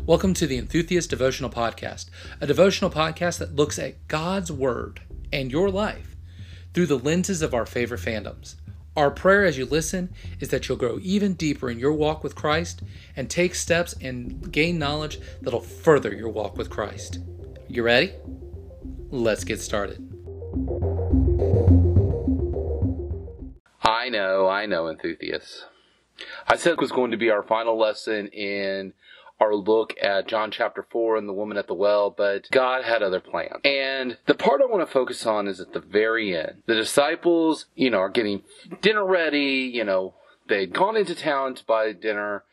[0.00, 2.06] Welcome to the Enthusiast Devotional Podcast,
[2.40, 5.02] a devotional podcast that looks at God's Word
[5.32, 6.16] and your life
[6.72, 8.56] through the lenses of our favorite fandoms.
[8.96, 12.34] Our prayer as you listen is that you'll grow even deeper in your walk with
[12.34, 12.82] Christ
[13.16, 17.20] and take steps and gain knowledge that'll further your walk with Christ.
[17.68, 18.12] You ready?
[19.10, 19.98] Let's get started.
[23.82, 25.66] I know, I know, enthusiasts.
[26.48, 28.94] I said it was going to be our final lesson in
[29.42, 33.02] our look at John chapter 4 and the woman at the well, but God had
[33.02, 33.60] other plans.
[33.64, 36.62] And the part I want to focus on is at the very end.
[36.66, 38.42] The disciples, you know, are getting
[38.80, 40.14] dinner ready, you know,
[40.48, 42.44] they'd gone into town to buy dinner.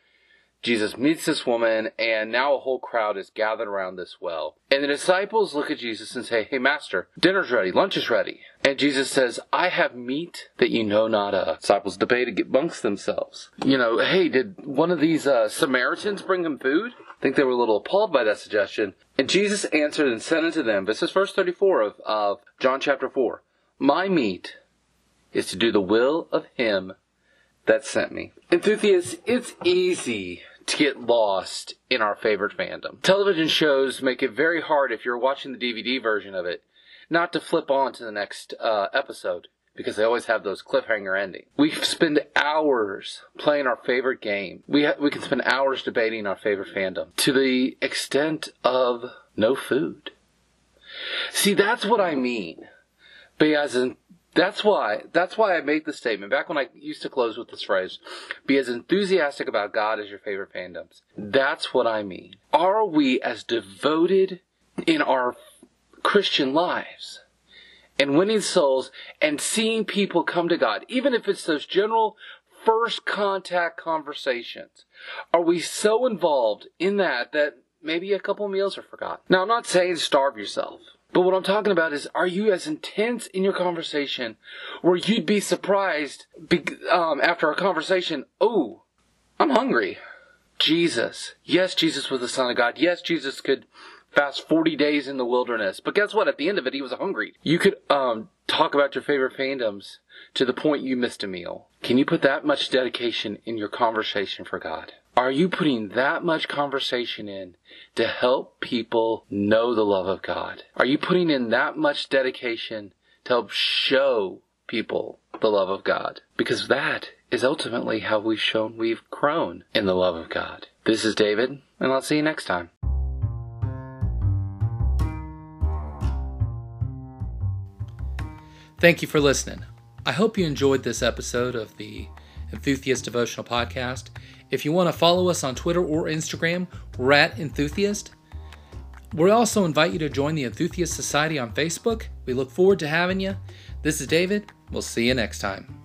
[0.62, 4.56] Jesus meets this woman, and now a whole crowd is gathered around this well.
[4.70, 8.40] And the disciples look at Jesus and say, Hey, Master, dinner's ready, lunch is ready.
[8.62, 11.60] And Jesus says, I have meat that you know not of.
[11.60, 13.50] Disciples debate amongst themselves.
[13.64, 16.92] You know, hey, did one of these uh, Samaritans bring him food?
[16.98, 18.94] I think they were a little appalled by that suggestion.
[19.16, 23.08] And Jesus answered and said unto them, this is verse 34 of, of John chapter
[23.08, 23.42] 4,
[23.78, 24.56] My meat
[25.32, 26.92] is to do the will of him
[27.66, 28.32] that sent me.
[28.50, 33.00] Enthusiasts, it's easy to get lost in our favorite fandom.
[33.02, 36.62] Television shows make it very hard if you're watching the DVD version of it
[37.08, 41.20] not to flip on to the next uh, episode because they always have those cliffhanger
[41.20, 41.48] endings.
[41.56, 44.62] We spend hours playing our favorite game.
[44.66, 49.04] We ha- we can spend hours debating our favorite fandom to the extent of
[49.36, 50.10] no food.
[51.30, 52.68] See, that's what I mean.
[53.38, 53.96] Because in
[54.34, 57.50] that's why that's why I made the statement back when I used to close with
[57.50, 57.98] this phrase,
[58.46, 61.02] be as enthusiastic about God as your favorite fandoms.
[61.16, 62.36] That's what I mean.
[62.52, 64.40] Are we as devoted
[64.86, 65.36] in our
[66.02, 67.20] Christian lives
[67.98, 72.16] and winning souls and seeing people come to God, even if it's those general
[72.64, 74.84] first contact conversations?
[75.32, 79.24] Are we so involved in that that maybe a couple meals are forgotten?
[79.28, 80.80] Now, I'm not saying starve yourself.
[81.12, 84.36] But what I'm talking about is, are you as intense in your conversation
[84.82, 88.82] where you'd be surprised be, um, after a conversation, oh,
[89.38, 89.98] I'm hungry.
[90.58, 91.34] Jesus.
[91.42, 92.78] Yes, Jesus was the Son of God.
[92.78, 93.64] Yes, Jesus could
[94.12, 95.80] fast 40 days in the wilderness.
[95.80, 96.28] But guess what?
[96.28, 97.34] At the end of it, he was hungry.
[97.42, 99.98] You could um, talk about your favorite fandoms
[100.34, 101.68] to the point you missed a meal.
[101.82, 104.92] Can you put that much dedication in your conversation for God?
[105.16, 107.56] Are you putting that much conversation in
[107.96, 110.62] to help people know the love of God?
[110.76, 112.92] Are you putting in that much dedication
[113.24, 114.38] to help show
[114.68, 116.20] people the love of God?
[116.36, 120.68] Because that is ultimately how we've shown we've grown in the love of God.
[120.84, 122.70] This is David, and I'll see you next time.
[128.78, 129.64] Thank you for listening.
[130.06, 132.08] I hope you enjoyed this episode of the
[132.52, 134.10] Enthusiast Devotional Podcast.
[134.50, 136.66] If you want to follow us on Twitter or Instagram,
[136.98, 138.12] we're at Enthusiast.
[139.14, 142.04] We also invite you to join the Enthusiast Society on Facebook.
[142.26, 143.36] We look forward to having you.
[143.82, 144.52] This is David.
[144.70, 145.79] We'll see you next time.